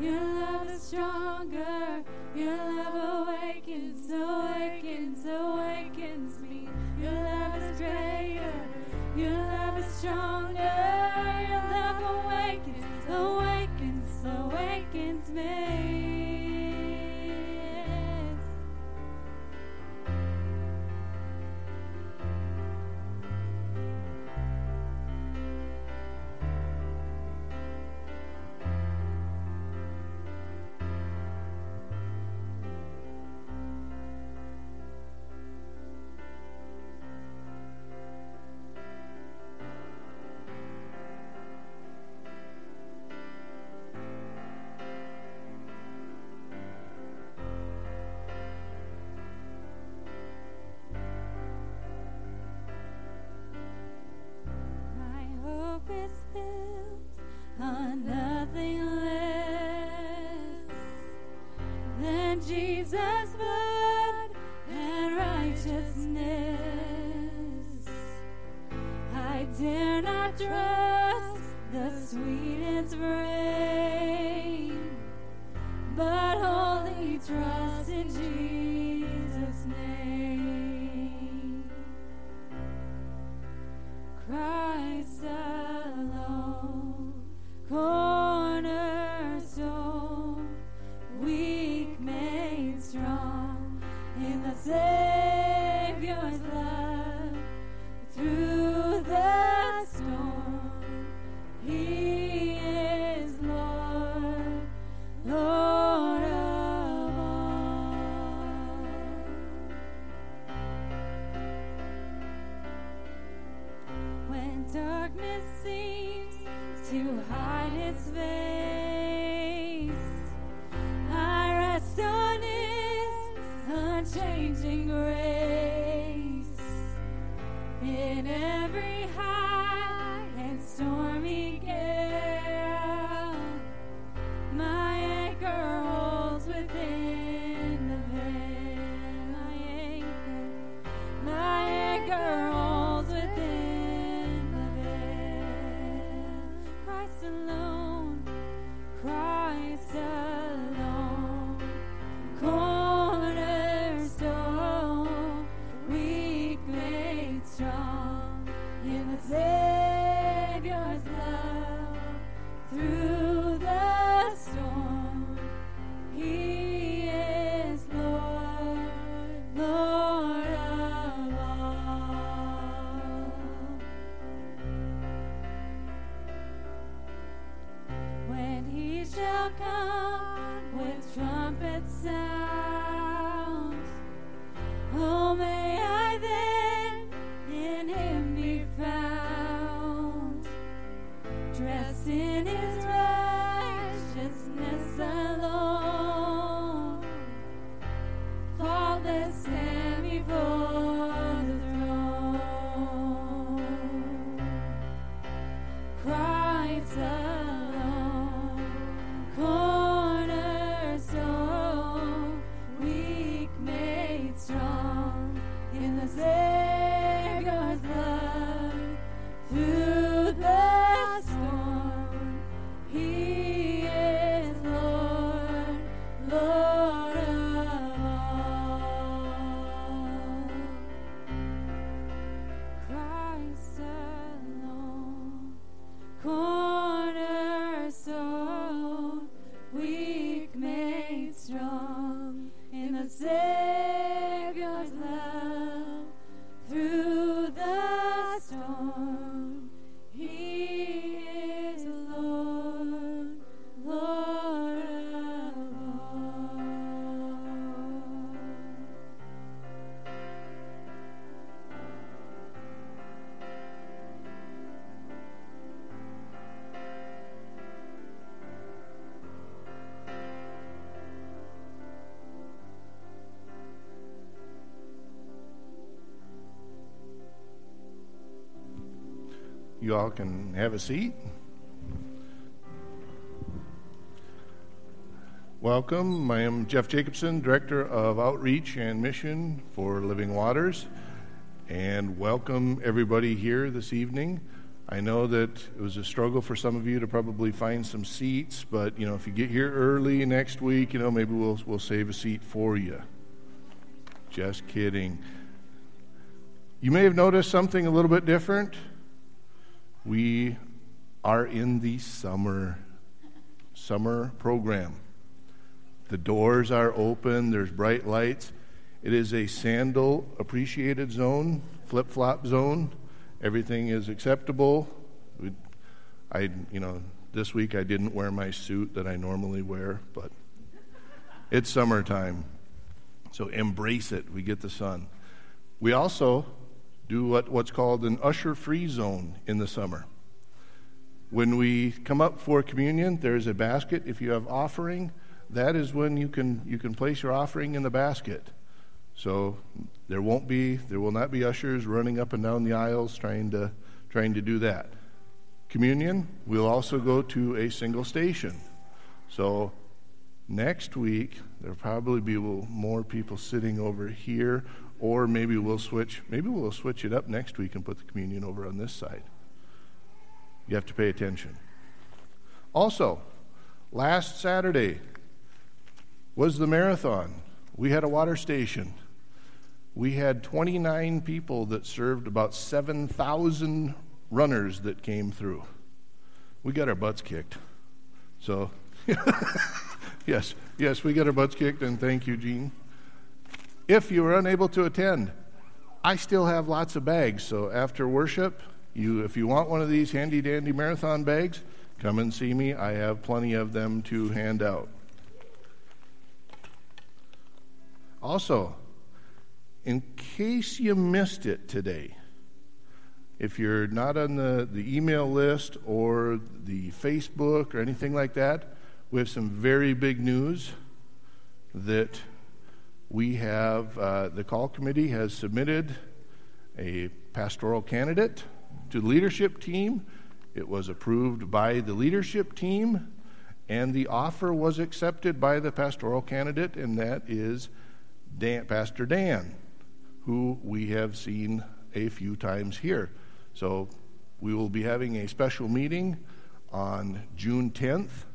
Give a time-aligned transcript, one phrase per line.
[0.00, 2.04] Your love is stronger.
[2.32, 6.68] Your love awakens, awakens, awakens me.
[7.02, 8.52] Your love is greater.
[9.16, 10.47] Your love is stronger.
[116.90, 118.67] to hide its face.
[279.88, 281.14] You all can have a seat.
[285.62, 286.30] Welcome.
[286.30, 290.86] I am Jeff Jacobson, Director of Outreach and Mission for Living Waters.
[291.70, 294.42] And welcome everybody here this evening.
[294.90, 298.04] I know that it was a struggle for some of you to probably find some
[298.04, 301.58] seats, but you know, if you get here early next week, you know, maybe we'll
[301.64, 303.00] we'll save a seat for you.
[304.28, 305.18] Just kidding.
[306.82, 308.74] You may have noticed something a little bit different.
[310.08, 310.56] We
[311.22, 312.78] are in the summer
[313.74, 314.94] summer program.
[316.08, 318.50] The doors are open, there's bright lights.
[319.02, 322.90] It is a sandal appreciated zone, flip flop zone.
[323.42, 324.88] Everything is acceptable.
[326.32, 327.02] I, you know,
[327.34, 330.32] this week I didn't wear my suit that I normally wear, but
[331.50, 332.44] it's summertime.
[333.30, 334.32] So embrace it.
[334.32, 335.06] We get the sun.
[335.80, 336.46] We also
[337.08, 340.06] do what, what's called an usher free zone in the summer.
[341.30, 344.02] When we come up for communion, there's a basket.
[344.06, 345.12] If you have offering,
[345.50, 348.48] that is when you can, you can place your offering in the basket.
[349.14, 349.58] So
[350.08, 353.50] there won't be, there will not be ushers running up and down the aisles trying
[353.50, 353.72] to,
[354.10, 354.92] trying to do that.
[355.68, 358.58] Communion, we'll also go to a single station.
[359.28, 359.72] So
[360.46, 364.64] next week, there'll probably be more people sitting over here,
[365.00, 368.44] or maybe we'll switch, maybe we'll switch it up next week and put the communion
[368.44, 369.22] over on this side.
[370.66, 371.56] You have to pay attention.
[372.72, 373.20] Also,
[373.92, 375.00] last Saturday
[376.36, 377.42] was the marathon.
[377.76, 378.94] We had a water station
[379.98, 383.94] we had 29 people that served about 7,000
[384.30, 385.64] runners that came through.
[386.62, 387.58] We got our butts kicked.
[388.38, 388.70] So,
[390.26, 392.70] yes, yes, we got our butts kicked, and thank you, Gene.
[393.88, 395.32] If you were unable to attend,
[396.04, 397.42] I still have lots of bags.
[397.42, 398.62] So after worship,
[398.92, 401.62] you, if you want one of these handy dandy marathon bags,
[401.98, 402.74] come and see me.
[402.74, 404.88] I have plenty of them to hand out.
[408.22, 408.76] Also,
[409.86, 412.14] in case you missed it today,
[413.38, 418.76] if you're not on the, the email list or the Facebook or anything like that,
[419.10, 420.72] we have some very big news
[421.74, 422.20] that
[423.10, 425.96] we have uh, the call committee has submitted
[426.78, 428.44] a pastoral candidate
[428.90, 430.04] to the leadership team.
[430.54, 433.12] It was approved by the leadership team,
[433.68, 437.68] and the offer was accepted by the pastoral candidate, and that is
[438.38, 439.54] Dan, Pastor Dan
[440.28, 441.64] who we have seen
[441.94, 443.10] a few times here.
[443.54, 443.88] So
[444.42, 446.18] we will be having a special meeting
[446.70, 448.26] on June 10th.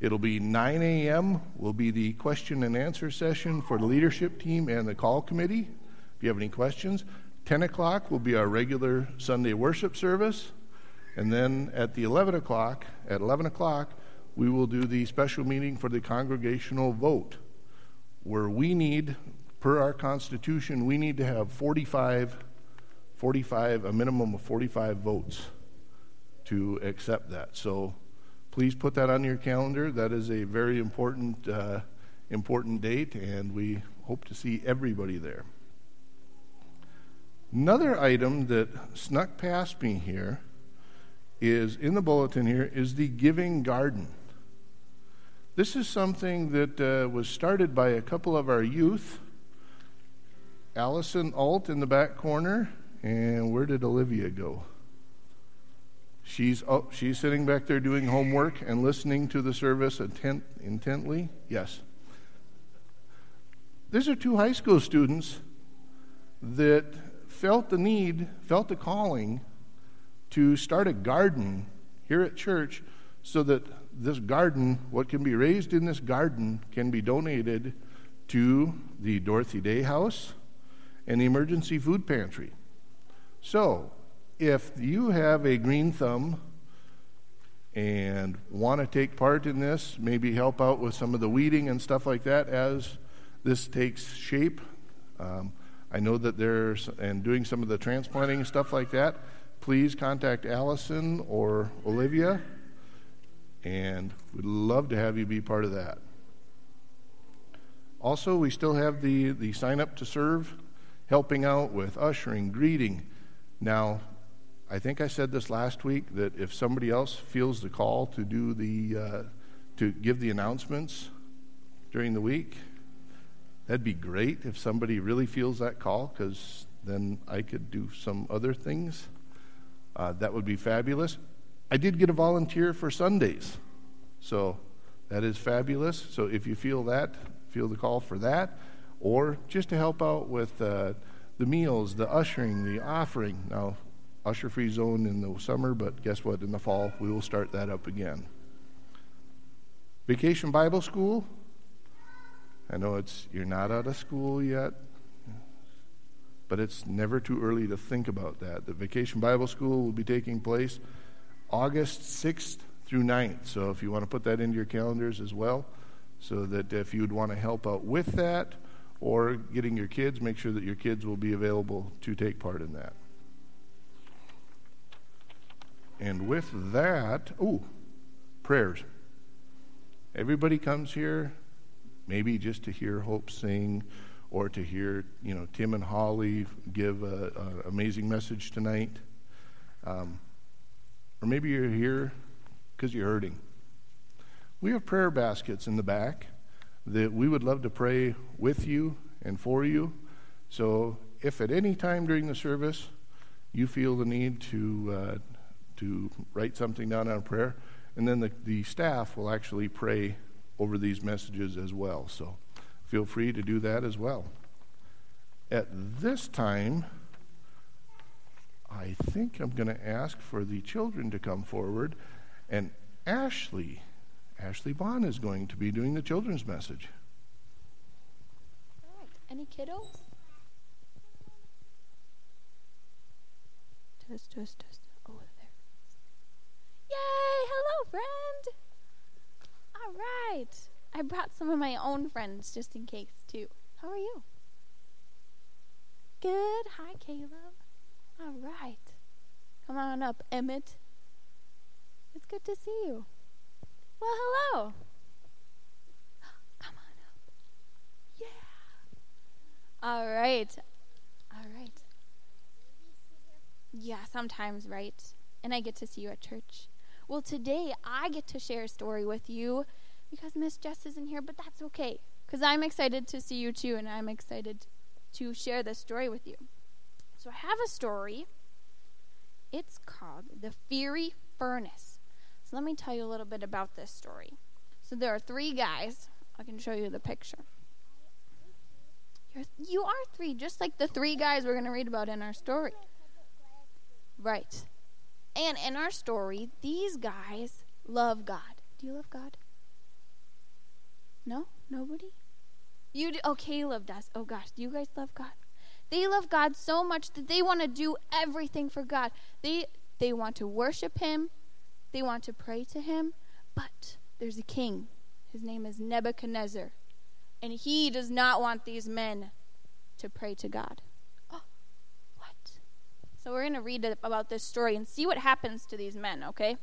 [0.00, 1.40] It'll be 9 a.m.
[1.56, 5.68] will be the question and answer session for the leadership team and the call committee.
[6.16, 7.04] If you have any questions,
[7.44, 10.52] 10 o'clock will be our regular Sunday worship service.
[11.16, 13.92] And then at the 11 o'clock, at 11 o'clock,
[14.36, 17.36] we will do the special meeting for the congregational vote,
[18.24, 19.16] where we need
[19.60, 22.36] per our Constitution, we need to have 45,
[23.16, 25.46] 45, a minimum of 45 votes
[26.44, 27.56] to accept that.
[27.56, 27.94] So
[28.54, 29.90] please put that on your calendar.
[29.90, 31.80] That is a very important, uh,
[32.30, 35.44] important date, and we hope to see everybody there.
[37.52, 40.38] Another item that snuck past me here
[41.40, 44.06] is in the bulletin here is the giving garden.
[45.56, 49.18] This is something that uh, was started by a couple of our youth
[50.76, 52.72] Allison Alt in the back corner.
[53.02, 54.62] And where did Olivia go?
[56.24, 61.28] She's, oh, she's sitting back there doing homework and listening to the service intent, intently.
[61.48, 61.82] Yes.
[63.90, 65.40] These are two high school students
[66.42, 66.86] that
[67.28, 69.42] felt the need, felt the calling
[70.30, 71.66] to start a garden
[72.08, 72.82] here at church
[73.22, 77.74] so that this garden, what can be raised in this garden, can be donated
[78.28, 80.32] to the Dorothy Day House
[81.06, 82.50] and the emergency food pantry.
[83.42, 83.92] So,
[84.38, 86.40] if you have a green thumb
[87.74, 91.68] and want to take part in this, maybe help out with some of the weeding
[91.68, 92.98] and stuff like that as
[93.42, 94.60] this takes shape.
[95.18, 95.52] Um,
[95.90, 99.16] I know that there's, and doing some of the transplanting and stuff like that,
[99.60, 102.40] please contact Allison or Olivia,
[103.62, 105.98] and we'd love to have you be part of that.
[108.00, 110.52] Also, we still have the, the sign up to serve
[111.06, 113.06] helping out with ushering, greeting.
[113.60, 114.00] Now,
[114.70, 118.24] I think I said this last week that if somebody else feels the call to
[118.24, 119.22] do the uh,
[119.76, 121.10] to give the announcements
[121.92, 122.56] during the week,
[123.66, 128.26] that'd be great if somebody really feels that call because then I could do some
[128.30, 129.08] other things.
[129.96, 131.18] Uh, that would be fabulous.
[131.70, 133.58] I did get a volunteer for Sundays,
[134.20, 134.58] so
[135.08, 136.06] that is fabulous.
[136.10, 137.14] So if you feel that,
[137.50, 138.58] feel the call for that
[139.04, 140.94] or just to help out with uh,
[141.38, 143.44] the meals, the ushering, the offering.
[143.50, 143.76] Now,
[144.24, 146.40] usher free zone in the summer, but guess what?
[146.40, 148.24] In the fall, we will start that up again.
[150.06, 151.24] Vacation Bible School.
[152.70, 154.72] I know it's you're not out of school yet,
[156.48, 158.66] but it's never too early to think about that.
[158.66, 160.78] The Vacation Bible School will be taking place
[161.50, 163.46] August 6th through 9th.
[163.46, 165.64] So if you want to put that into your calendars as well,
[166.20, 168.54] so that if you would want to help out with that
[169.00, 172.62] or getting your kids, make sure that your kids will be available to take part
[172.62, 172.94] in that.
[176.00, 177.62] And with that, oh,
[178.42, 178.82] prayers.
[180.14, 181.32] Everybody comes here
[182.06, 183.82] maybe just to hear Hope sing
[184.30, 188.90] or to hear, you know, Tim and Holly give an amazing message tonight.
[189.84, 190.18] Um,
[191.22, 192.12] or maybe you're here
[192.76, 193.38] because you're hurting.
[194.60, 196.26] We have prayer baskets in the back
[196.86, 199.92] that we would love to pray with you and for you.
[200.48, 202.88] So if at any time during the service
[203.52, 205.33] you feel the need to, uh,
[205.76, 207.56] to write something down on a prayer,
[207.96, 210.16] and then the, the staff will actually pray
[210.58, 212.08] over these messages as well.
[212.08, 212.36] So
[212.86, 214.26] feel free to do that as well.
[215.50, 216.84] At this time,
[218.70, 221.94] I think I'm going to ask for the children to come forward,
[222.48, 222.70] and
[223.06, 223.82] Ashley,
[224.38, 226.88] Ashley Bond is going to be doing the children's message.
[228.82, 229.10] All right.
[229.30, 230.00] Any kiddos?
[234.08, 234.80] Test, test, test.
[237.94, 238.56] Friend.
[239.76, 240.54] All right.
[240.92, 243.46] I brought some of my own friends just in case, too.
[243.76, 244.22] How are you?
[246.20, 246.66] Good.
[246.76, 247.30] Hi, Caleb.
[248.20, 248.92] All right.
[249.66, 250.76] Come on up, Emmett.
[252.16, 253.04] It's good to see you.
[254.00, 254.74] Well, hello.
[256.58, 257.30] Come on up.
[258.18, 258.26] Yeah.
[259.82, 260.54] All right.
[261.32, 261.78] All right.
[263.72, 265.00] Yeah, sometimes, right?
[265.44, 266.68] And I get to see you at church.
[267.06, 269.66] Well, today I get to share a story with you
[270.10, 273.76] because Miss Jess isn't here, but that's okay because I'm excited to see you too,
[273.76, 274.66] and I'm excited
[275.14, 276.34] to share this story with you.
[277.16, 278.26] So I have a story.
[279.52, 282.00] It's called The Fiery Furnace.
[282.42, 284.34] So let me tell you a little bit about this story.
[284.82, 286.08] So there are three guys.
[286.38, 287.44] I can show you the picture.
[289.34, 292.22] You're, you are three, just like the three guys we're going to read about in
[292.22, 292.72] our story.
[294.18, 294.64] Right.
[295.36, 298.60] And in our story, these guys love God.
[298.78, 299.36] Do you love God?
[301.26, 301.46] No?
[301.68, 302.12] Nobody?
[302.92, 303.18] You do?
[303.24, 304.10] Oh, Caleb does.
[304.14, 304.50] Oh, gosh.
[304.50, 305.32] Do you guys love God?
[305.90, 309.10] They love God so much that they want to do everything for God.
[309.42, 309.66] They,
[309.98, 311.30] they want to worship Him,
[311.92, 313.14] they want to pray to Him,
[313.54, 314.88] but there's a king.
[315.32, 316.72] His name is Nebuchadnezzar.
[317.42, 319.32] And he does not want these men
[319.98, 320.80] to pray to God.
[323.24, 326.22] So we're going to read about this story and see what happens to these men,
[326.22, 326.58] okay?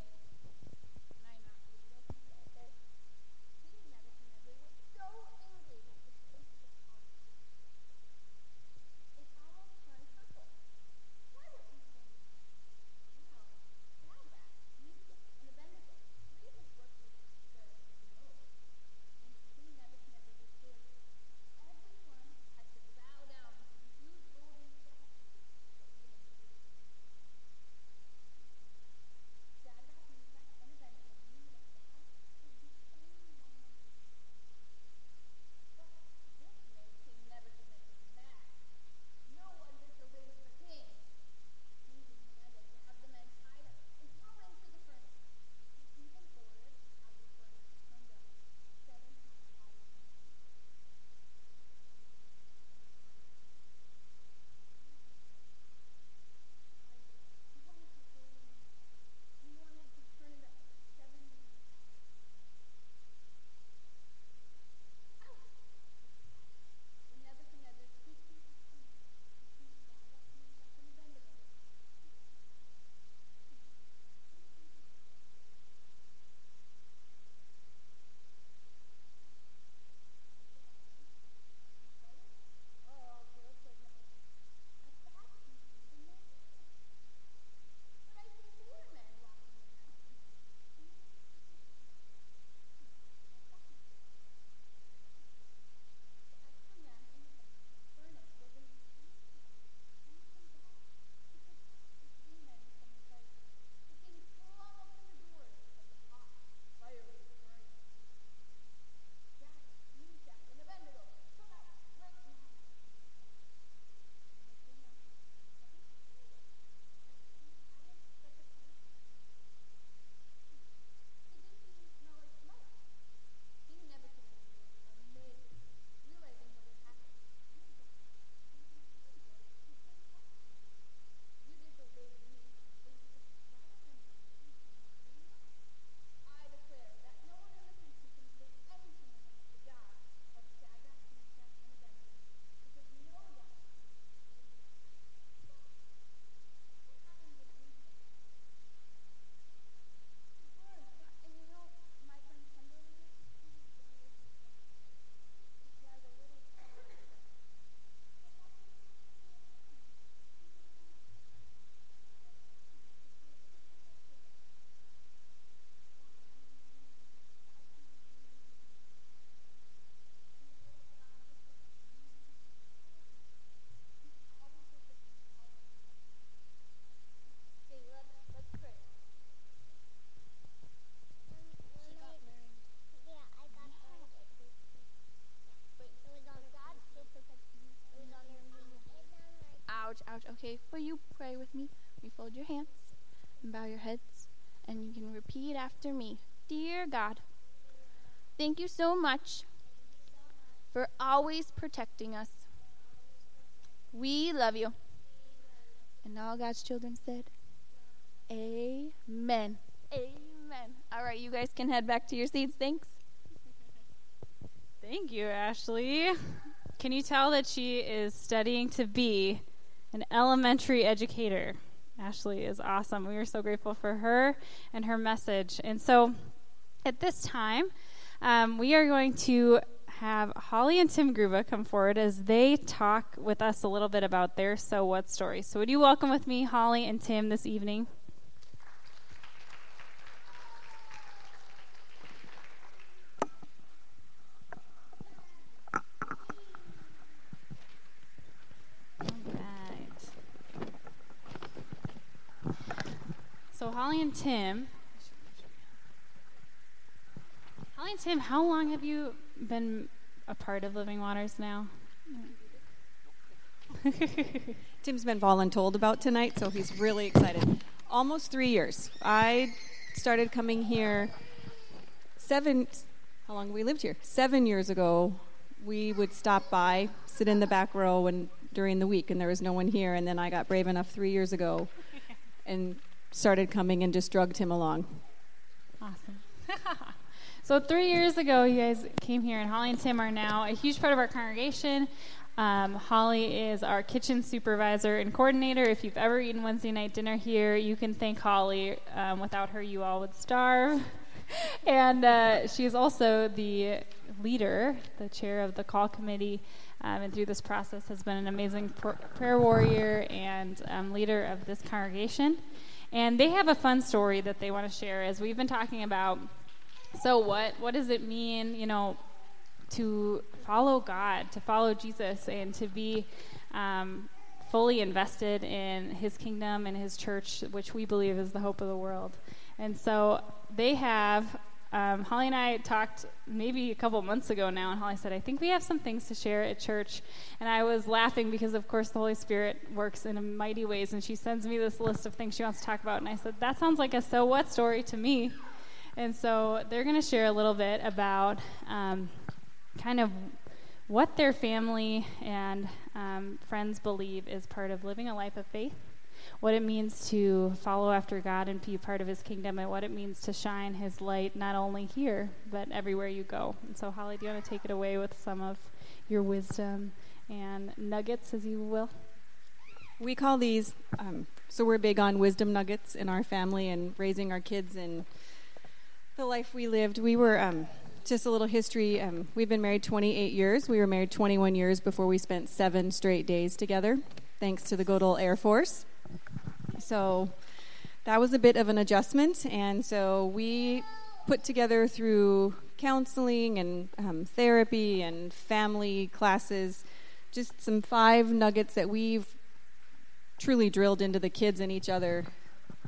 [190.42, 190.60] Okay?
[190.72, 191.70] But you pray with me.
[192.02, 192.96] You fold your hands
[193.44, 194.28] and bow your heads,
[194.68, 197.22] and you can repeat after me Dear God,
[198.38, 199.44] thank you so much
[200.74, 202.28] for always protecting us.
[203.94, 204.74] We love you.
[206.04, 207.26] And all God's children said,
[208.30, 209.60] Amen.
[209.94, 210.70] Amen.
[210.92, 212.56] All right, you guys can head back to your seats.
[212.60, 212.90] Thanks.
[214.82, 216.12] Thank you, Ashley.
[216.80, 219.42] Can you tell that she is studying to be
[219.94, 221.56] an elementary educator?
[222.00, 223.08] Ashley is awesome.
[223.08, 224.38] We are so grateful for her
[224.74, 225.60] and her message.
[225.64, 226.14] And so
[226.86, 227.70] at this time,
[228.22, 229.60] um, we are going to
[230.00, 234.04] have Holly and Tim Gruba come forward as they talk with us a little bit
[234.04, 235.42] about their So What story.
[235.42, 237.88] So, would you welcome with me Holly and Tim this evening?
[253.62, 254.68] So Holly and Tim,
[257.76, 259.14] Holly and Tim, how long have you
[259.48, 259.90] been
[260.28, 261.68] a part of Living Waters now?
[264.82, 267.60] Tim's been voluntold about tonight, so he's really excited.
[267.92, 268.90] Almost three years.
[269.04, 269.54] I
[269.94, 271.12] started coming here
[272.18, 272.66] seven.
[273.28, 273.98] How long have we lived here?
[274.02, 275.14] Seven years ago.
[275.64, 279.28] We would stop by, sit in the back row, and during the week, and there
[279.28, 279.94] was no one here.
[279.94, 281.68] And then I got brave enough three years ago,
[282.48, 282.78] and
[283.12, 284.86] started coming and just drugged him along.
[285.82, 286.20] Awesome.
[287.44, 290.52] so three years ago, you guys came here, and Holly and Tim are now a
[290.52, 291.88] huge part of our congregation.
[292.38, 295.64] Um, Holly is our kitchen supervisor and coordinator.
[295.64, 298.78] If you've ever eaten Wednesday night dinner here, you can thank Holly.
[298.96, 300.82] Um, without her, you all would starve.
[301.68, 303.80] and uh, she is also the
[304.22, 306.42] leader, the chair of the call committee.
[306.82, 311.26] Um, and through this process has been an amazing pr- prayer warrior and um, leader
[311.26, 312.38] of this congregation.
[312.92, 315.84] And they have a fun story that they want to share as we've been talking
[315.84, 316.20] about.
[317.02, 318.98] So, what, what does it mean, you know,
[319.72, 323.06] to follow God, to follow Jesus, and to be
[323.54, 324.10] um,
[324.52, 328.68] fully invested in his kingdom and his church, which we believe is the hope of
[328.68, 329.18] the world?
[329.58, 330.22] And so
[330.54, 331.38] they have
[331.74, 335.22] um, Holly and I talked maybe a couple months ago now, and Holly said, I
[335.22, 337.02] think we have some things to share at church.
[337.40, 341.02] And I was laughing because, of course, the Holy Spirit works in mighty ways, and
[341.02, 343.00] she sends me this list of things she wants to talk about.
[343.00, 345.32] And I said, That sounds like a so what story to me.
[345.96, 349.10] And so they're going to share a little bit about um,
[349.82, 350.12] kind of
[350.88, 355.74] what their family and um, friends believe is part of living a life of faith
[356.40, 359.84] what it means to follow after God and be part of His kingdom, and what
[359.84, 363.56] it means to shine His light not only here, but everywhere you go.
[363.68, 365.58] And so, Holly, do you want to take it away with some of
[366.10, 366.94] your wisdom
[367.30, 368.90] and nuggets, as you will?
[370.00, 374.32] We call these, um, so we're big on wisdom nuggets in our family and raising
[374.32, 375.06] our kids and
[376.18, 376.98] the life we lived.
[376.98, 377.68] We were, um,
[378.06, 379.00] just a little history.
[379.00, 380.68] Um, we've been married 28 years.
[380.68, 384.00] We were married 21 years before we spent seven straight days together,
[384.40, 385.86] thanks to the good old Air Force.
[386.80, 387.30] So
[388.04, 389.46] that was a bit of an adjustment.
[389.46, 390.84] And so we
[391.28, 396.84] put together through counseling and um, therapy and family classes
[397.32, 399.28] just some five nuggets that we've
[400.38, 402.26] truly drilled into the kids and each other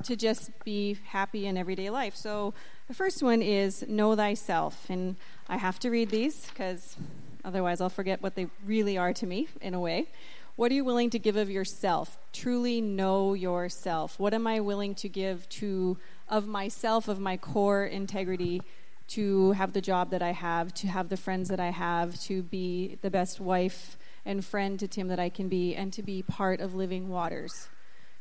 [0.04, 2.16] to just be happy in everyday life.
[2.16, 2.54] So
[2.88, 4.90] the first one is know thyself.
[4.90, 5.16] And
[5.48, 6.98] I have to read these because
[7.46, 10.08] otherwise I'll forget what they really are to me in a way.
[10.56, 12.20] What are you willing to give of yourself?
[12.32, 14.20] Truly know yourself.
[14.20, 15.98] What am I willing to give to
[16.30, 18.62] of myself, of my core integrity,
[19.08, 22.44] to have the job that I have, to have the friends that I have, to
[22.44, 26.22] be the best wife and friend to Tim that I can be, and to be
[26.22, 27.68] part of living waters?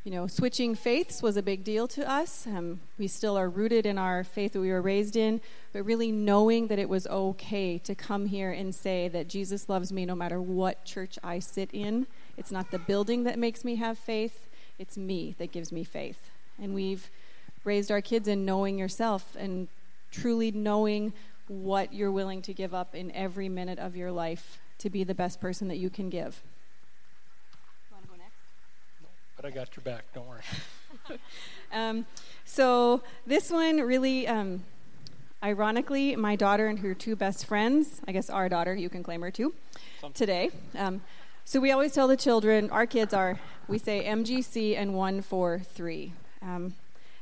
[0.03, 2.47] You know, switching faiths was a big deal to us.
[2.47, 5.40] Um, we still are rooted in our faith that we were raised in,
[5.73, 9.92] but really knowing that it was okay to come here and say that Jesus loves
[9.92, 13.77] me no matter what church I sit in it's not the building that makes me
[13.77, 16.31] have faith, it's me that gives me faith.
[16.61, 17.11] And we've
[17.64, 19.68] raised our kids in knowing yourself and
[20.11, 21.12] truly knowing
[21.49, 25.14] what you're willing to give up in every minute of your life to be the
[25.14, 26.42] best person that you can give.
[27.90, 28.35] You want to go next?
[29.03, 30.05] No, but I got your back.
[30.14, 30.42] Don't worry.
[31.73, 32.07] um,
[32.45, 34.64] so this one really, um,
[35.42, 39.23] ironically, my daughter and her two best friends, I guess our daughter, you can claim
[39.23, 39.55] her too,
[40.14, 40.51] today.
[40.77, 41.03] Um,
[41.44, 46.12] so we always tell the children, our kids are, we say MGC and 143.
[46.40, 46.74] Um,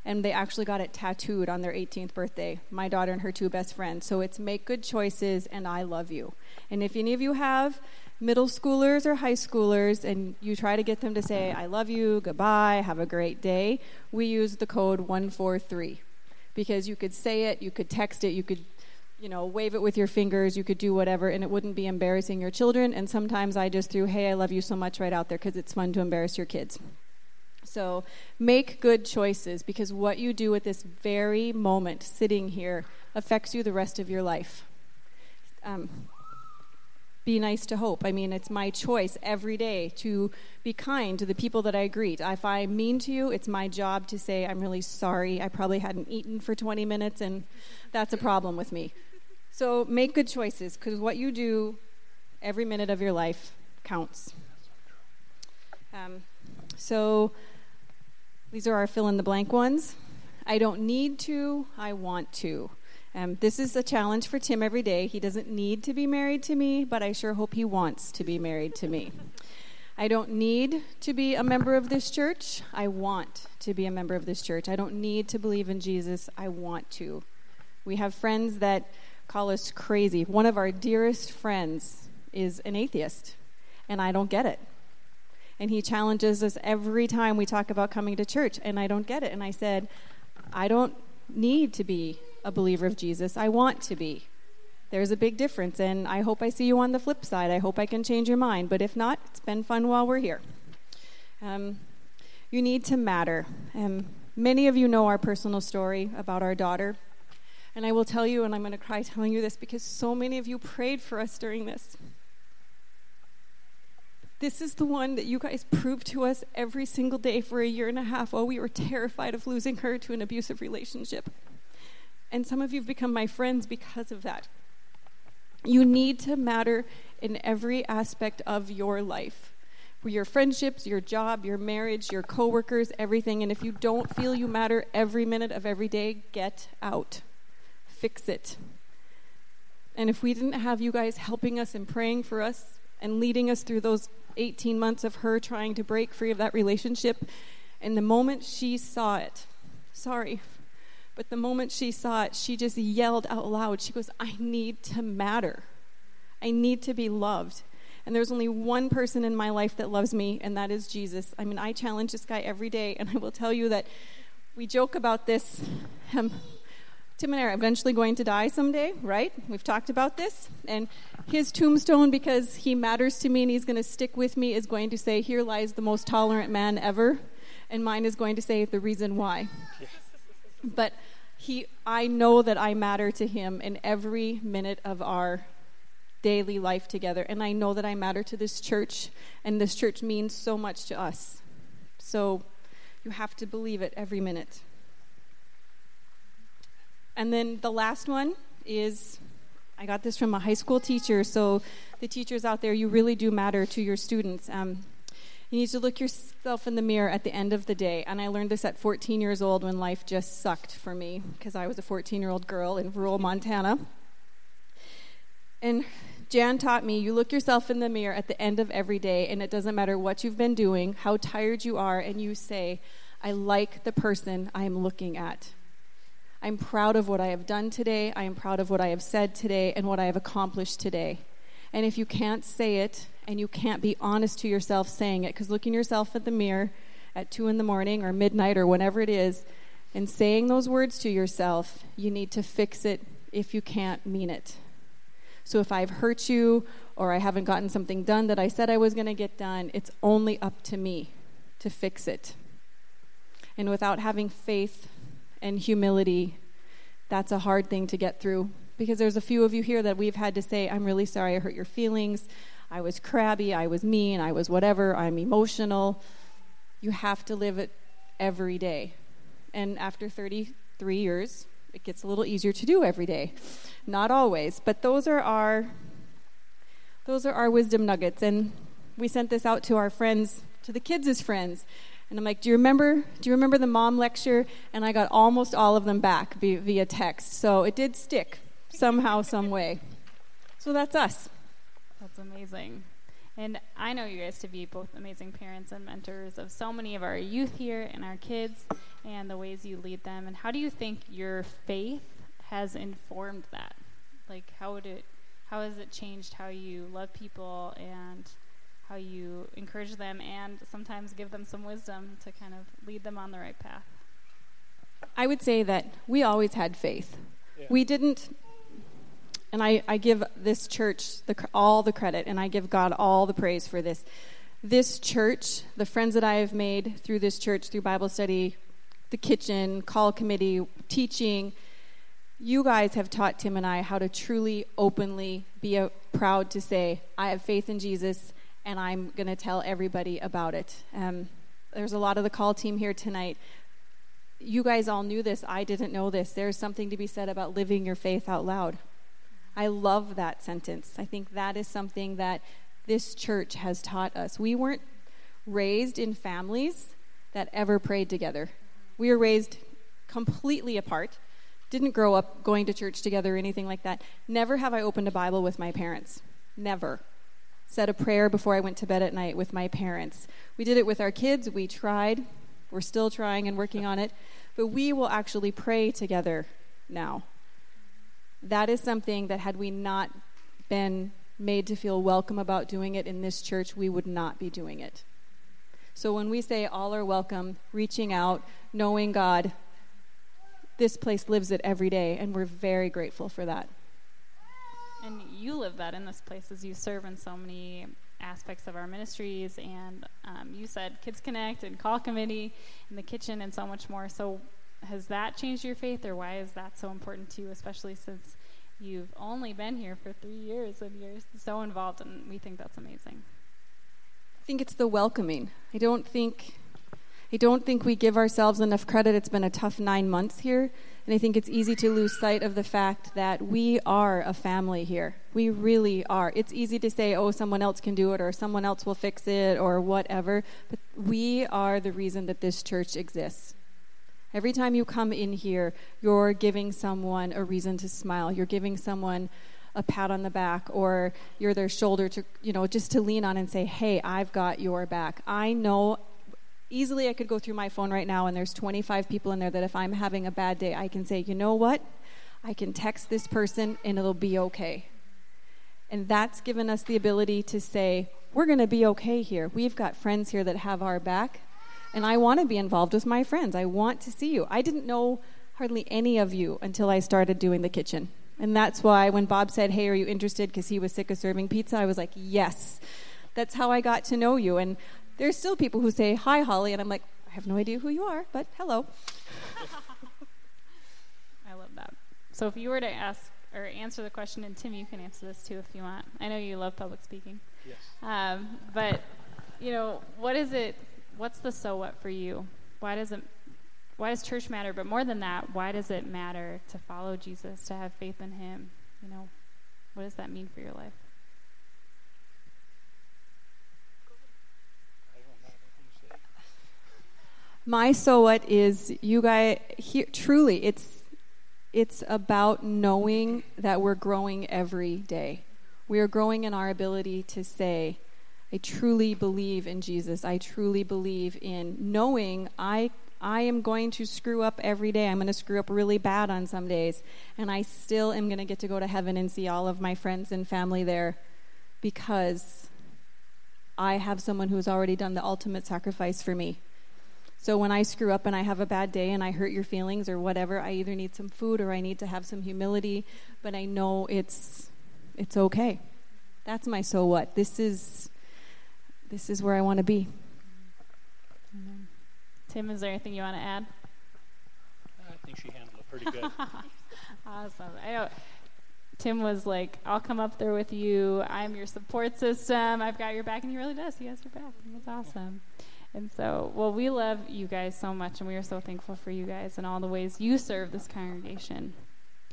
[0.05, 3.49] and they actually got it tattooed on their 18th birthday, my daughter and her two
[3.49, 4.07] best friends.
[4.07, 6.33] So it's make good choices and I love you.
[6.71, 7.81] And if any of you have
[8.21, 11.91] middle schoolers or high schoolers and you try to get them to say, I love
[11.91, 13.81] you, goodbye, have a great day,
[14.13, 16.01] we use the code 143
[16.55, 18.65] because you could say it, you could text it, you could
[19.21, 21.87] you know, wave it with your fingers, you could do whatever, and it wouldn't be
[21.87, 22.95] embarrassing your children.
[22.95, 25.57] And sometimes I just threw, hey, I love you so much right out there because
[25.57, 26.79] it's fun to embarrass your kids.
[27.63, 28.03] So
[28.39, 33.63] make good choices because what you do at this very moment, sitting here, affects you
[33.63, 34.65] the rest of your life.
[35.65, 35.91] Um,
[37.27, 38.03] be nice to hope.
[38.07, 40.31] I mean, it's my choice every day to
[40.65, 42.21] be kind to the people that I greet.
[42.21, 45.43] If I'm mean to you, it's my job to say, I'm really sorry.
[45.43, 47.45] I probably hadn't eaten for 20 minutes, and
[47.93, 48.95] that's a problem with me.
[49.53, 51.79] So make good choices because what you do
[52.43, 53.53] every minute of your life
[53.85, 54.33] counts.
[55.93, 56.23] Um,
[56.77, 57.33] so
[58.53, 59.97] these are our fill in the blank ones.
[60.47, 62.71] I don't need to, I want to.
[63.15, 65.07] Um, this is a challenge for Tim every day.
[65.07, 68.25] He doesn't need to be married to me, but I sure hope he wants to
[68.25, 69.13] be married to me.
[69.99, 72.63] I don't need to be a member of this church.
[72.73, 74.69] I want to be a member of this church.
[74.69, 76.31] I don't need to believe in Jesus.
[76.39, 77.23] I want to.
[77.85, 78.87] We have friends that
[79.31, 80.25] call us crazy.
[80.25, 83.37] One of our dearest friends is an atheist,
[83.89, 84.59] and I don't get it.
[85.61, 89.07] And he challenges us every time we talk about coming to church, and I don't
[89.07, 89.31] get it.
[89.31, 89.87] And I said,
[90.53, 90.95] I don't
[91.33, 93.37] need to be a believer of Jesus.
[93.37, 94.25] I want to be.
[94.91, 97.53] There's a big difference, and I hope I see you on the flip side.
[97.53, 98.69] I hope I can change your mind.
[98.69, 100.41] But if not, it's been fun while we're here.
[101.41, 101.79] Um,
[102.51, 103.47] you need to matter.
[103.77, 106.97] Um, many of you know our personal story about our daughter.
[107.75, 110.15] And I will tell you, and I'm going to cry telling you this because so
[110.15, 111.97] many of you prayed for us during this.
[114.41, 117.67] This is the one that you guys proved to us every single day for a
[117.67, 121.31] year and a half while we were terrified of losing her to an abusive relationship.
[122.33, 124.49] And some of you have become my friends because of that.
[125.63, 126.87] You need to matter
[127.21, 129.53] in every aspect of your life.
[130.03, 133.43] Your friendships, your job, your marriage, your coworkers, everything.
[133.43, 137.21] And if you don't feel you matter every minute of every day, get out.
[138.01, 138.57] Fix it.
[139.95, 142.65] And if we didn't have you guys helping us and praying for us
[143.03, 144.09] and leading us through those
[144.39, 147.19] 18 months of her trying to break free of that relationship,
[147.79, 149.45] and the moment she saw it,
[149.93, 150.41] sorry,
[151.15, 153.83] but the moment she saw it, she just yelled out loud.
[153.83, 155.65] She goes, I need to matter.
[156.41, 157.61] I need to be loved.
[158.07, 161.35] And there's only one person in my life that loves me, and that is Jesus.
[161.39, 163.85] I mean, I challenge this guy every day, and I will tell you that
[164.57, 165.61] we joke about this.
[166.17, 166.31] Um,
[167.21, 169.31] Tim and I are eventually going to die someday, right?
[169.47, 170.49] We've talked about this.
[170.67, 170.89] And
[171.31, 174.65] his tombstone, because he matters to me and he's going to stick with me, is
[174.65, 177.19] going to say, Here lies the most tolerant man ever.
[177.69, 179.49] And mine is going to say, The reason why.
[180.65, 180.95] But
[181.37, 185.45] he, I know that I matter to him in every minute of our
[186.23, 187.23] daily life together.
[187.23, 189.11] And I know that I matter to this church,
[189.45, 191.43] and this church means so much to us.
[191.99, 192.45] So
[193.05, 194.61] you have to believe it every minute.
[197.21, 198.33] And then the last one
[198.65, 199.19] is
[199.79, 201.23] I got this from a high school teacher.
[201.23, 201.61] So
[202.01, 204.49] the teachers out there, you really do matter to your students.
[204.49, 204.85] Um,
[205.51, 208.05] you need to look yourself in the mirror at the end of the day.
[208.05, 211.55] And I learned this at 14 years old when life just sucked for me because
[211.55, 213.79] I was a 14 year old girl in rural Montana.
[215.61, 215.85] And
[216.31, 219.29] Jan taught me you look yourself in the mirror at the end of every day,
[219.29, 222.81] and it doesn't matter what you've been doing, how tired you are, and you say,
[223.23, 225.51] I like the person I am looking at.
[226.43, 228.13] I'm proud of what I have done today.
[228.17, 231.19] I am proud of what I have said today and what I have accomplished today.
[231.73, 235.35] And if you can't say it and you can't be honest to yourself saying it,
[235.35, 236.71] because looking yourself at the mirror
[237.15, 239.45] at 2 in the morning or midnight or whenever it is,
[239.95, 244.31] and saying those words to yourself, you need to fix it if you can't mean
[244.31, 244.57] it.
[245.45, 246.65] So if I've hurt you
[246.97, 249.71] or I haven't gotten something done that I said I was going to get done,
[249.75, 251.11] it's only up to me
[251.59, 252.35] to fix it.
[253.59, 254.89] And without having faith
[255.43, 256.37] and humility,
[257.09, 259.97] that's a hard thing to get through because there's a few of you here that
[259.97, 262.27] we've had to say, I'm really sorry I hurt your feelings.
[262.71, 266.03] I was crabby, I was mean, I was whatever, I'm emotional.
[266.81, 267.73] You have to live it
[268.19, 268.95] every day.
[269.53, 273.35] And after 33 years, it gets a little easier to do every day.
[273.87, 275.71] Not always, but those are our
[277.07, 278.53] those are our wisdom nuggets and
[278.97, 281.65] we sent this out to our friends, to the kids' friends.
[282.11, 283.05] And I'm like, "Do you remember?
[283.21, 286.85] Do you remember the mom lecture?" And I got almost all of them back via
[286.85, 287.35] text.
[287.35, 289.81] So it did stick somehow, some way.
[290.59, 291.29] So that's us.
[292.01, 292.83] That's amazing.
[293.37, 296.95] And I know you guys to be both amazing parents and mentors of so many
[296.95, 298.67] of our youth here and our kids
[299.05, 300.27] and the ways you lead them.
[300.27, 302.03] And how do you think your faith
[302.51, 303.75] has informed that?
[304.29, 305.05] Like how would it
[305.47, 308.31] how has it changed how you love people and
[308.91, 313.17] how you encourage them and sometimes give them some wisdom to kind of lead them
[313.17, 313.85] on the right path?
[315.17, 317.17] I would say that we always had faith.
[317.57, 317.67] Yeah.
[317.71, 318.37] We didn't,
[319.53, 323.27] and I, I give this church the, all the credit, and I give God all
[323.27, 324.05] the praise for this.
[324.63, 328.57] This church, the friends that I have made through this church, through Bible study,
[329.11, 331.53] the kitchen, call committee, teaching,
[332.41, 336.61] you guys have taught Tim and I how to truly, openly be a, proud to
[336.61, 338.33] say, I have faith in Jesus
[338.65, 340.83] and I'm going to tell everybody about it.
[340.95, 341.29] Um,
[341.73, 343.37] there's a lot of the call team here tonight.
[344.39, 345.45] You guys all knew this.
[345.47, 346.33] I didn't know this.
[346.33, 348.79] There's something to be said about living your faith out loud.
[349.57, 350.95] I love that sentence.
[350.99, 352.41] I think that is something that
[352.87, 354.39] this church has taught us.
[354.39, 354.83] We weren't
[355.47, 356.95] raised in families
[357.33, 358.51] that ever prayed together.
[358.99, 359.59] We were raised
[360.09, 361.19] completely apart.
[361.71, 364.03] Didn't grow up going to church together or anything like that.
[364.27, 366.21] Never have I opened a Bible with my parents.
[366.57, 367.01] Never
[367.71, 370.27] said a prayer before I went to bed at night with my parents.
[370.57, 371.49] We did it with our kids.
[371.49, 372.25] We tried.
[372.73, 374.11] We're still trying and working on it.
[374.57, 376.47] But we will actually pray together
[376.89, 377.23] now.
[378.43, 380.11] That is something that, had we not
[380.69, 384.51] been made to feel welcome about doing it in this church, we would not be
[384.51, 385.05] doing it.
[385.95, 389.53] So when we say all are welcome, reaching out, knowing God,
[390.77, 393.69] this place lives it every day, and we're very grateful for that.
[395.41, 397.87] You live that in this place as you serve in so many
[398.21, 399.59] aspects of our ministries.
[399.59, 402.53] And um, you said Kids Connect and Call Committee
[402.91, 404.07] and the kitchen and so much more.
[404.11, 404.41] So,
[404.83, 408.37] has that changed your faith, or why is that so important to you, especially since
[408.79, 412.03] you've only been here for three years and you're so involved?
[412.03, 413.23] And we think that's amazing.
[414.43, 415.51] I think it's the welcoming.
[415.73, 416.60] I don't think.
[417.33, 419.15] I don't think we give ourselves enough credit.
[419.15, 420.71] It's been a tough nine months here
[421.11, 424.33] and I think it's easy to lose sight of the fact that we are a
[424.33, 425.17] family here.
[425.35, 426.33] We really are.
[426.37, 429.27] It's easy to say, oh, someone else can do it, or someone else will fix
[429.27, 430.45] it, or whatever.
[430.69, 433.55] But we are the reason that this church exists.
[434.33, 438.31] Every time you come in here, you're giving someone a reason to smile.
[438.31, 439.31] You're giving someone
[439.75, 443.25] a pat on the back or you're their shoulder to you know just to lean
[443.25, 445.97] on and say hey i've got your back i know
[446.71, 449.51] easily I could go through my phone right now and there's 25 people in there
[449.51, 451.83] that if I'm having a bad day, I can say, you know what?
[452.43, 454.87] I can text this person and it'll be okay.
[455.91, 459.51] And that's given us the ability to say, we're going to be okay here.
[459.53, 461.41] We've got friends here that have our back,
[461.93, 463.57] and I want to be involved with my friends.
[463.57, 464.47] I want to see you.
[464.49, 465.21] I didn't know
[465.55, 468.09] hardly any of you until I started doing the kitchen.
[468.39, 470.49] And that's why when Bob said, Hey, are you interested?
[470.51, 472.81] Because he was sick of serving pizza, I was like, Yes.
[473.35, 474.57] That's how I got to know you.
[474.57, 474.77] And
[475.21, 477.91] there's still people who say, Hi, Holly, and I'm like, I have no idea who
[477.91, 478.87] you are, but hello.
[481.49, 481.93] I love that.
[482.33, 485.27] So if you were to ask or answer the question, and Tim, you can answer
[485.27, 486.07] this too if you want.
[486.21, 487.39] I know you love public speaking.
[487.69, 487.77] Yes.
[488.03, 489.03] Um, but,
[489.61, 490.75] you know, what is it,
[491.19, 492.47] what's the so what for you?
[492.79, 493.23] Why does it,
[493.99, 494.73] why does church matter?
[494.73, 498.33] But more than that, why does it matter to follow Jesus, to have faith in
[498.33, 498.71] him?
[499.03, 499.29] You know,
[499.93, 500.95] what does that mean for your life?
[507.71, 511.05] My so what is you guys here truly it's
[511.73, 515.45] it's about knowing that we're growing every day.
[515.87, 518.01] We are growing in our ability to say
[518.53, 520.25] i truly believe in jesus.
[520.25, 525.07] I truly believe in knowing i i am going to screw up every day.
[525.07, 527.05] I'm going to screw up really bad on some days
[527.39, 529.81] and i still am going to get to go to heaven and see all of
[529.81, 531.19] my friends and family there
[531.81, 532.69] because
[533.79, 536.59] i have someone who's already done the ultimate sacrifice for me
[537.43, 539.65] so when I screw up and I have a bad day and I hurt your
[539.65, 543.07] feelings or whatever, I either need some food or I need to have some humility,
[543.43, 544.71] but I know it's
[545.17, 545.81] it's okay.
[546.45, 547.35] That's my so what.
[547.37, 548.11] This is
[549.09, 550.07] this is where I want to be.
[551.55, 551.89] Amen.
[552.51, 553.67] Tim, is there anything you want to add?
[555.09, 556.25] I think she handled it pretty good.
[557.27, 557.73] awesome.
[557.87, 558.09] I know
[558.99, 561.25] Tim was like, I'll come up there with you.
[561.27, 562.83] I'm your support system.
[562.83, 563.45] I've got your back.
[563.45, 563.97] And he really does.
[563.97, 564.53] He has your back.
[564.67, 565.41] And that's awesome.
[565.93, 569.11] And so, well, we love you guys so much, and we are so thankful for
[569.11, 571.73] you guys and all the ways you serve this congregation,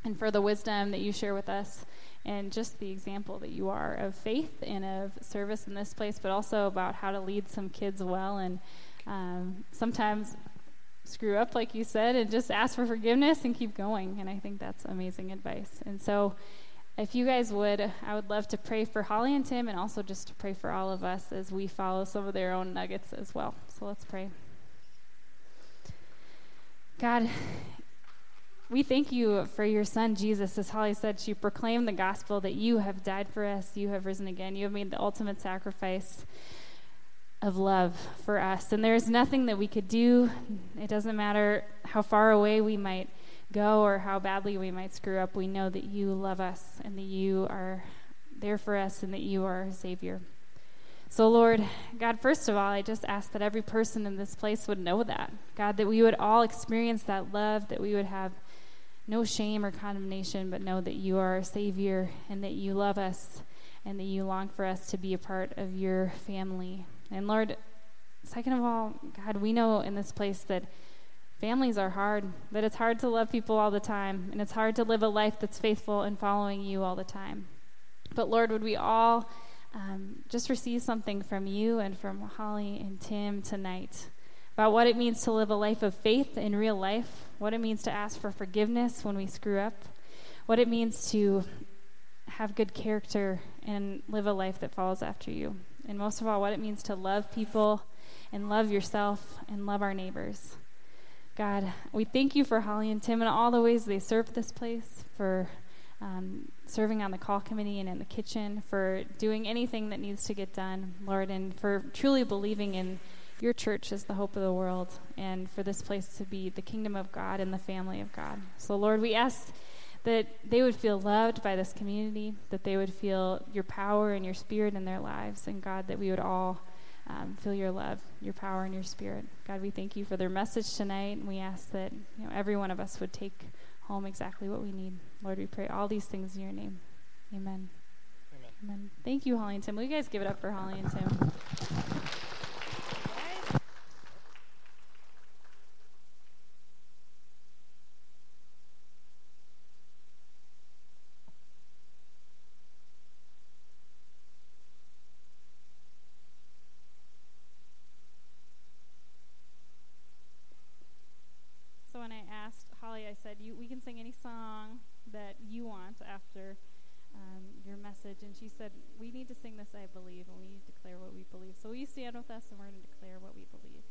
[0.04, 1.84] and for the wisdom that you share with us,
[2.24, 6.20] and just the example that you are of faith and of service in this place,
[6.20, 8.60] but also about how to lead some kids well, and
[9.08, 10.36] um, sometimes
[11.04, 14.18] screw up, like you said, and just ask for forgiveness and keep going.
[14.20, 15.80] And I think that's amazing advice.
[15.84, 16.34] And so,
[16.98, 20.02] if you guys would, I would love to pray for Holly and Tim and also
[20.02, 23.12] just to pray for all of us as we follow some of their own nuggets
[23.12, 23.54] as well.
[23.68, 24.30] So let's pray.
[26.98, 27.30] God,
[28.68, 30.58] we thank you for your son, Jesus.
[30.58, 34.04] As Holly said, she proclaimed the gospel that you have died for us, you have
[34.04, 36.26] risen again, you have made the ultimate sacrifice
[37.40, 38.72] of love for us.
[38.72, 40.30] And there's nothing that we could do.
[40.76, 43.08] It doesn't matter how far away we might
[43.52, 45.34] go or how badly we might screw up.
[45.34, 47.84] We know that you love us and that you are
[48.38, 50.20] there for us and that you are our Savior.
[51.10, 51.64] So, Lord,
[51.98, 55.02] God, first of all, I just ask that every person in this place would know
[55.02, 55.32] that.
[55.56, 58.32] God, that we would all experience that love, that we would have
[59.06, 62.98] no shame or condemnation, but know that you are our Savior and that you love
[62.98, 63.42] us
[63.86, 66.84] and that you long for us to be a part of your family.
[67.10, 67.56] And Lord,
[68.22, 68.92] second of all,
[69.24, 70.64] God, we know in this place that
[71.40, 74.76] families are hard, that it's hard to love people all the time, and it's hard
[74.76, 77.46] to live a life that's faithful and following you all the time.
[78.14, 79.30] But Lord, would we all
[79.74, 84.08] um, just receive something from you and from Holly and Tim tonight
[84.54, 87.60] about what it means to live a life of faith in real life, what it
[87.60, 89.84] means to ask for forgiveness when we screw up,
[90.46, 91.44] what it means to
[92.26, 95.54] have good character and live a life that follows after you,
[95.86, 97.82] and most of all, what it means to love people
[98.32, 100.56] and love yourself and love our neighbors.
[101.38, 104.50] God, we thank you for Holly and Tim and all the ways they serve this
[104.50, 105.48] place, for
[106.00, 110.24] um, serving on the call committee and in the kitchen, for doing anything that needs
[110.24, 112.98] to get done, Lord, and for truly believing in
[113.40, 116.60] your church as the hope of the world, and for this place to be the
[116.60, 118.40] kingdom of God and the family of God.
[118.56, 119.52] So, Lord, we ask
[120.02, 124.24] that they would feel loved by this community, that they would feel your power and
[124.24, 126.60] your spirit in their lives, and God, that we would all
[127.08, 129.24] um, feel your love, your power, and your spirit.
[129.46, 132.56] God, we thank you for their message tonight, and we ask that you know every
[132.56, 133.46] one of us would take
[133.82, 134.92] home exactly what we need.
[135.22, 136.80] Lord, we pray all these things in your name.
[137.34, 137.70] Amen.
[138.34, 138.50] Amen.
[138.62, 138.90] Amen.
[139.04, 139.76] Thank you, Holly and Tim.
[139.76, 141.32] Will you guys give it up for Holly and Tim?
[163.08, 166.56] I said, you, we can sing any song that you want after
[167.14, 168.20] um, your message.
[168.22, 170.98] And she said, we need to sing this, I believe, and we need to declare
[170.98, 171.54] what we believe.
[171.56, 173.84] So will you stand with us and we're going to declare what we believe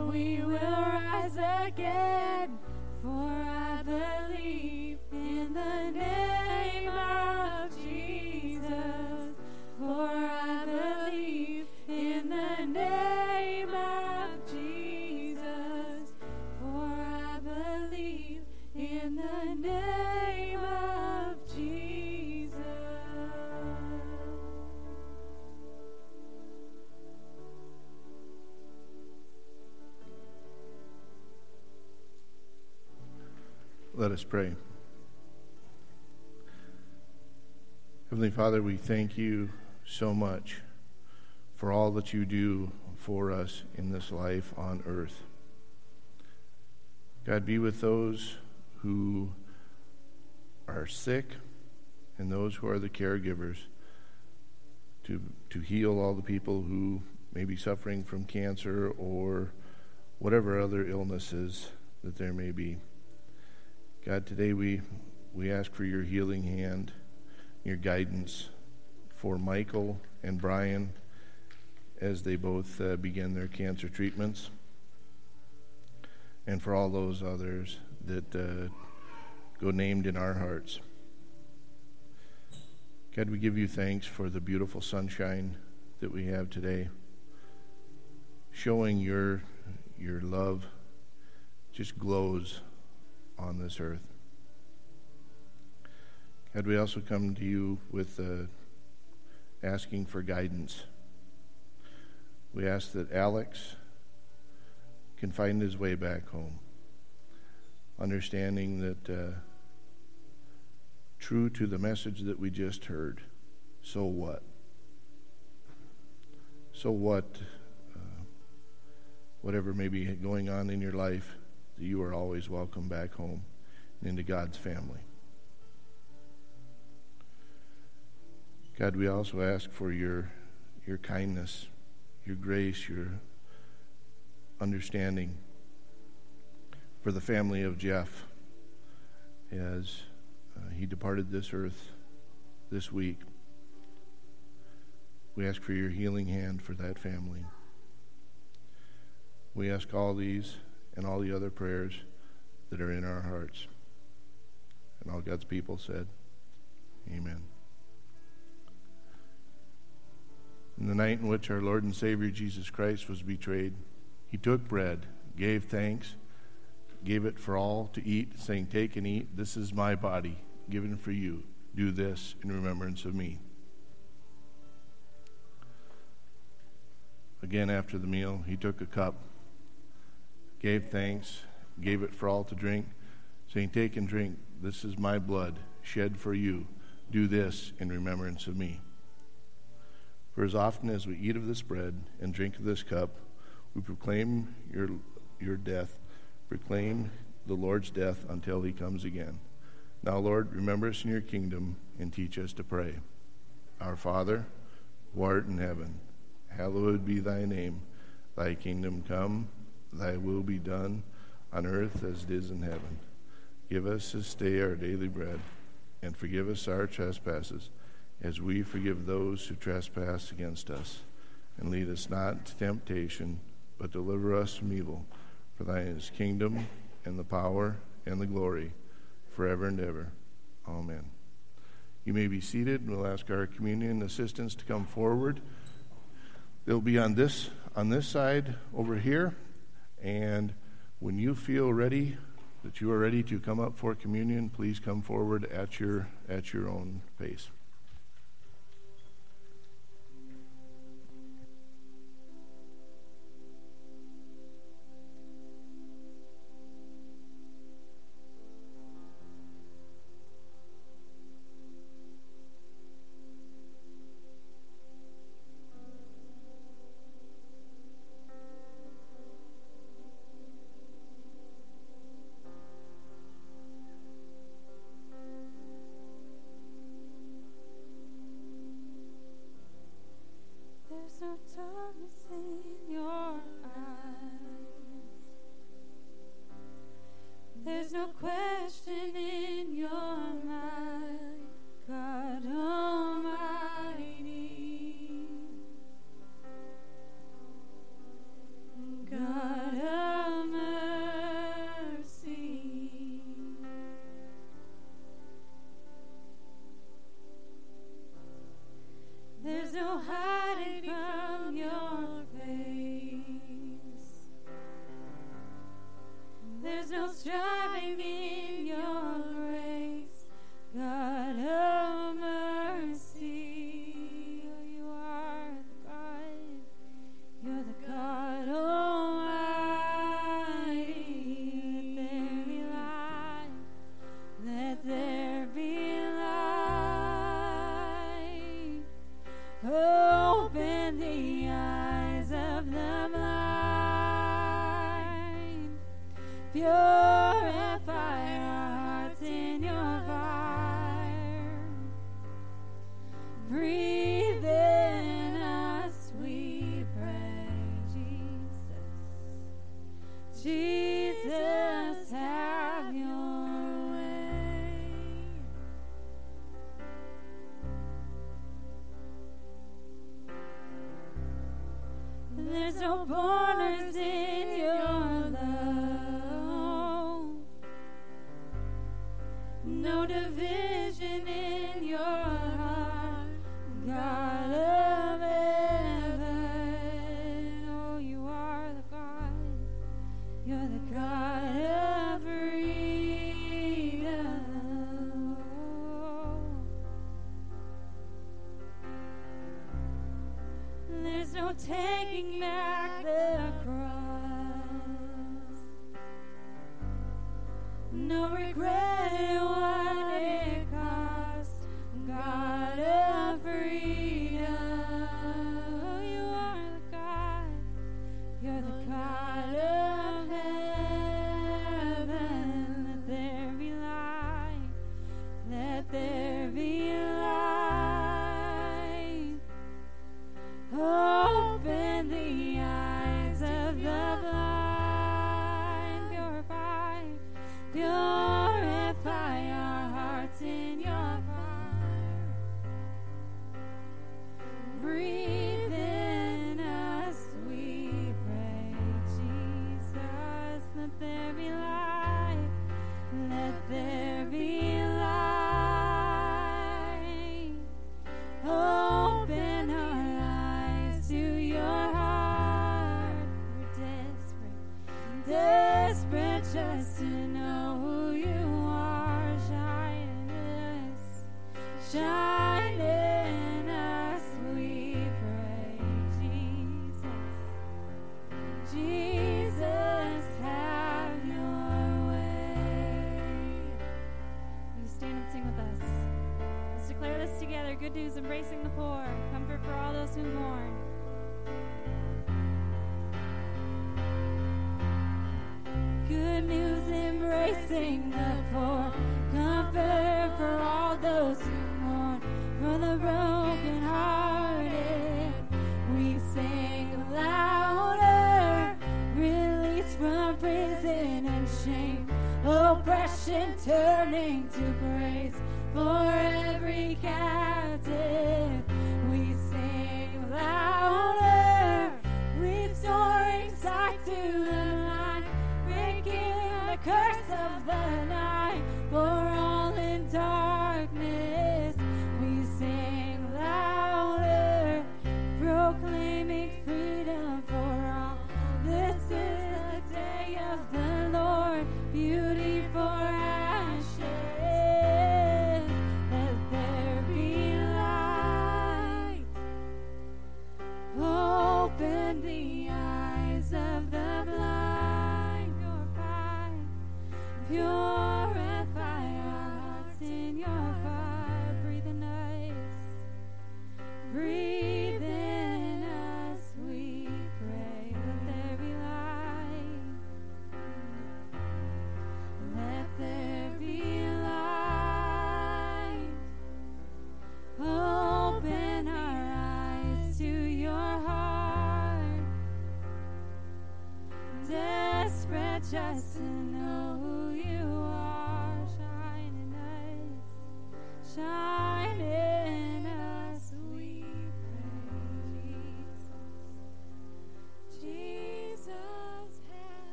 [0.00, 2.58] we will rise again.
[3.02, 3.41] For
[34.12, 34.52] Let us pray.
[38.10, 39.48] Heavenly Father, we thank you
[39.86, 40.60] so much
[41.54, 45.22] for all that you do for us in this life on earth.
[47.24, 48.36] God, be with those
[48.82, 49.32] who
[50.68, 51.30] are sick
[52.18, 53.60] and those who are the caregivers
[55.04, 57.00] to, to heal all the people who
[57.32, 59.54] may be suffering from cancer or
[60.18, 61.70] whatever other illnesses
[62.04, 62.76] that there may be.
[64.04, 64.80] God, today we,
[65.32, 66.90] we ask for your healing hand,
[67.62, 68.48] your guidance
[69.14, 70.92] for Michael and Brian
[72.00, 74.50] as they both uh, begin their cancer treatments,
[76.48, 78.68] and for all those others that uh,
[79.60, 80.80] go named in our hearts.
[83.14, 85.56] God, we give you thanks for the beautiful sunshine
[86.00, 86.88] that we have today,
[88.50, 89.44] showing your,
[89.96, 90.64] your love
[91.72, 92.62] just glows
[93.42, 94.06] on this earth.
[96.54, 98.46] God, we also come to you with uh,
[99.66, 100.84] asking for guidance.
[102.54, 103.76] We ask that Alex
[105.16, 106.58] can find his way back home,
[107.98, 109.38] understanding that uh,
[111.18, 113.22] true to the message that we just heard,
[113.80, 114.42] so what?
[116.72, 117.38] So what?
[117.94, 118.24] Uh,
[119.40, 121.36] whatever may be going on in your life,
[121.82, 123.44] you are always welcome back home
[124.00, 125.00] and into God's family.
[128.78, 130.32] God, we also ask for your,
[130.86, 131.68] your kindness,
[132.24, 133.20] your grace, your
[134.60, 135.36] understanding
[137.02, 138.26] for the family of Jeff
[139.50, 140.02] as
[140.56, 141.92] uh, he departed this earth
[142.70, 143.18] this week.
[145.34, 147.44] We ask for your healing hand for that family.
[149.54, 150.56] We ask all these
[150.96, 151.94] and all the other prayers
[152.70, 153.66] that are in our hearts.
[155.02, 156.06] And all God's people said,
[157.08, 157.42] Amen.
[160.80, 163.74] In the night in which our Lord and Savior Jesus Christ was betrayed,
[164.28, 166.14] he took bread, gave thanks,
[167.04, 169.36] gave it for all to eat, saying, Take and eat.
[169.36, 170.38] This is my body
[170.70, 171.42] given for you.
[171.74, 173.38] Do this in remembrance of me.
[177.42, 179.14] Again, after the meal, he took a cup,
[180.62, 181.42] gave thanks,
[181.80, 182.86] gave it for all to drink,
[183.52, 184.38] saying, Take and drink.
[184.62, 186.66] This is my blood shed for you.
[187.10, 188.80] Do this in remembrance of me.
[190.34, 193.10] For as often as we eat of this bread and drink of this cup,
[193.74, 194.88] we proclaim your,
[195.40, 195.98] your death,
[196.48, 197.10] proclaim
[197.46, 199.38] the Lord's death until he comes again.
[200.04, 202.94] Now, Lord, remember us in your kingdom and teach us to pray.
[203.80, 204.46] Our Father,
[205.14, 206.00] who art in heaven,
[206.48, 207.82] hallowed be thy name.
[208.36, 209.48] Thy kingdom come,
[209.92, 211.02] thy will be done,
[211.52, 212.98] on earth as it is in heaven.
[213.68, 215.40] Give us this day our daily bread,
[216.02, 217.68] and forgive us our trespasses
[218.22, 221.00] as we forgive those who trespass against us.
[221.58, 223.40] And lead us not into temptation,
[223.78, 225.04] but deliver us from evil.
[225.56, 226.66] For thine is kingdom,
[227.04, 227.76] and the power,
[228.06, 228.72] and the glory,
[229.34, 230.08] forever and ever.
[230.66, 231.10] Amen.
[232.04, 235.40] You may be seated, and we'll ask our communion assistants to come forward.
[236.64, 239.34] They'll be on this on this side over here,
[240.02, 240.54] and
[240.98, 242.16] when you feel ready,
[242.64, 246.52] that you are ready to come up for communion, please come forward at your at
[246.52, 247.48] your own pace.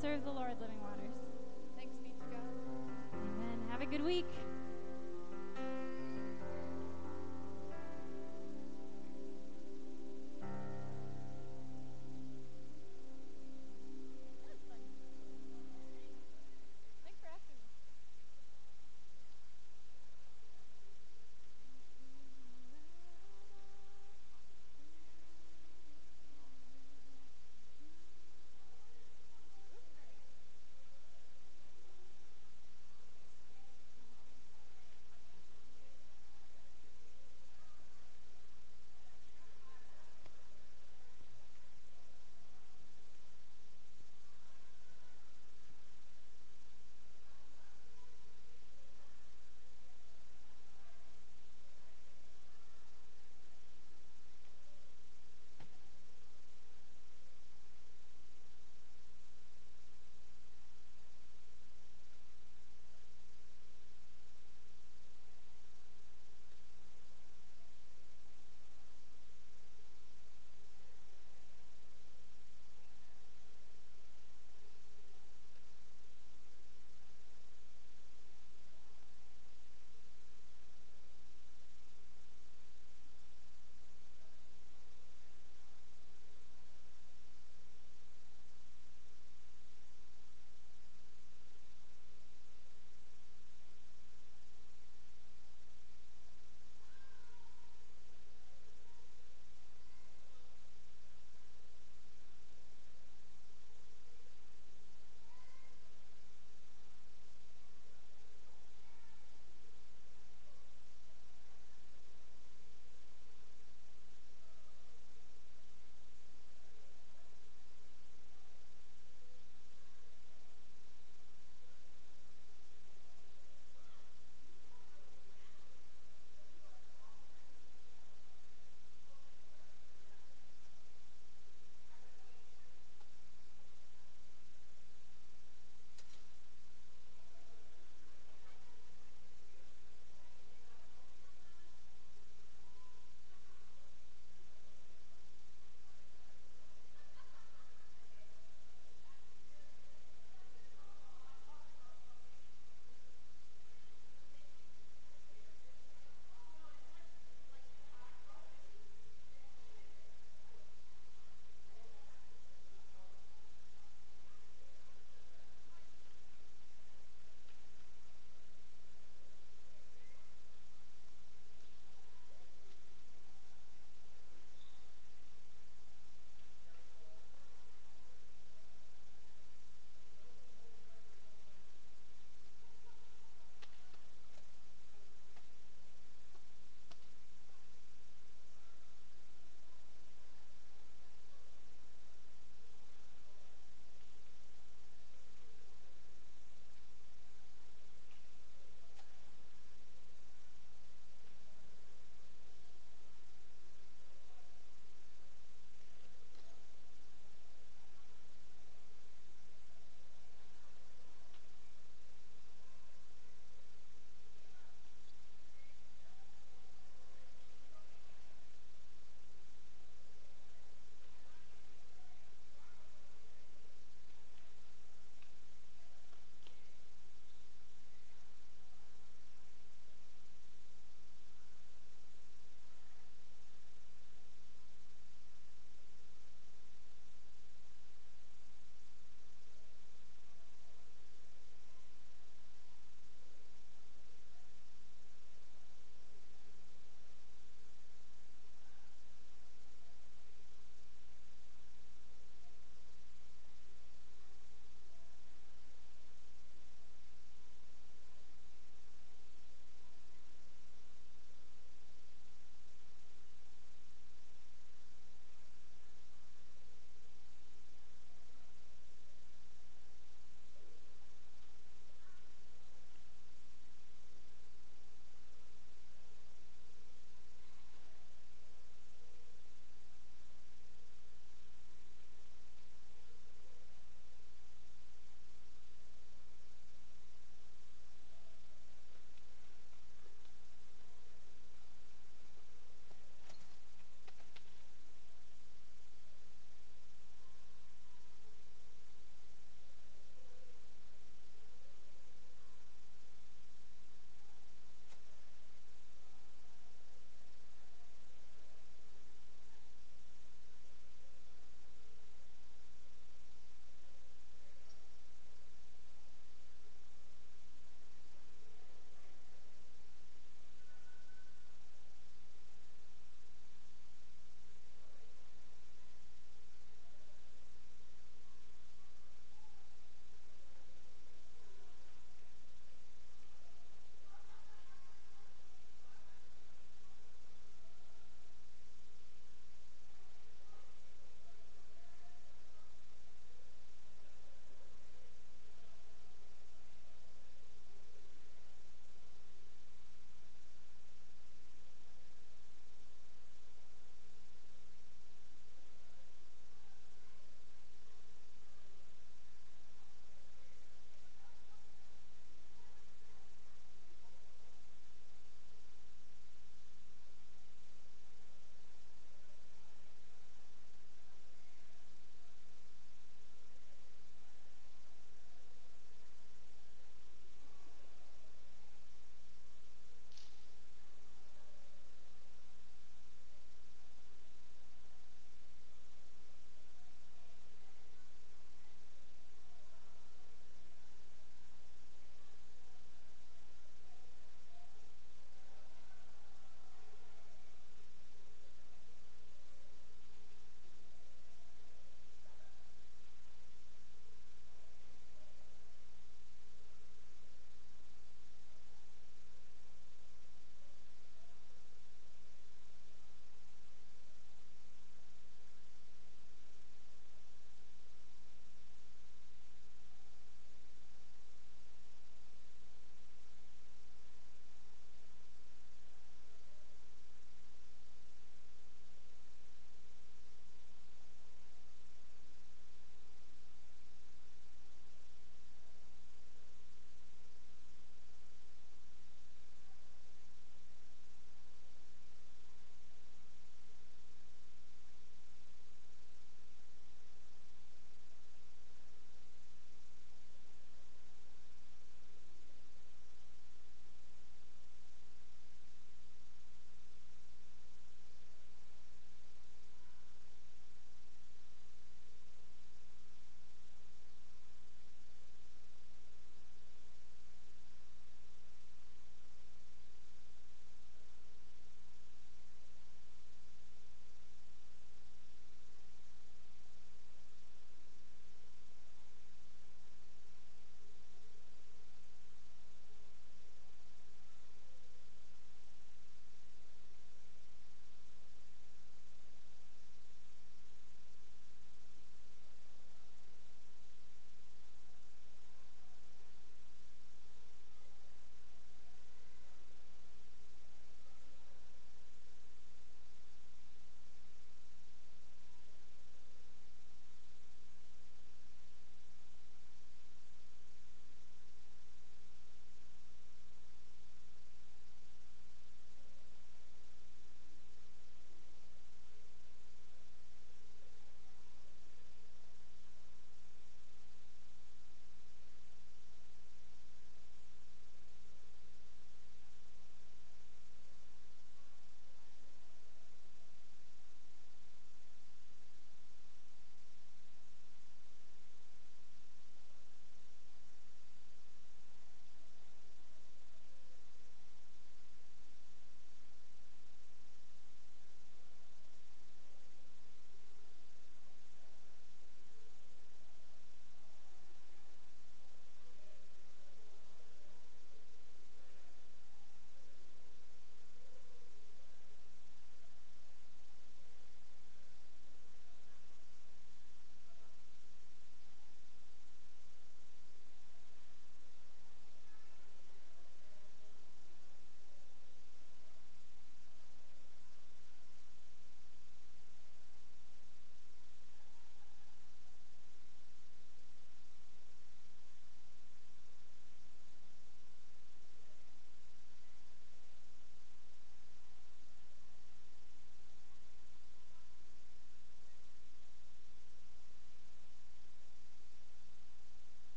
[0.00, 0.30] Serve the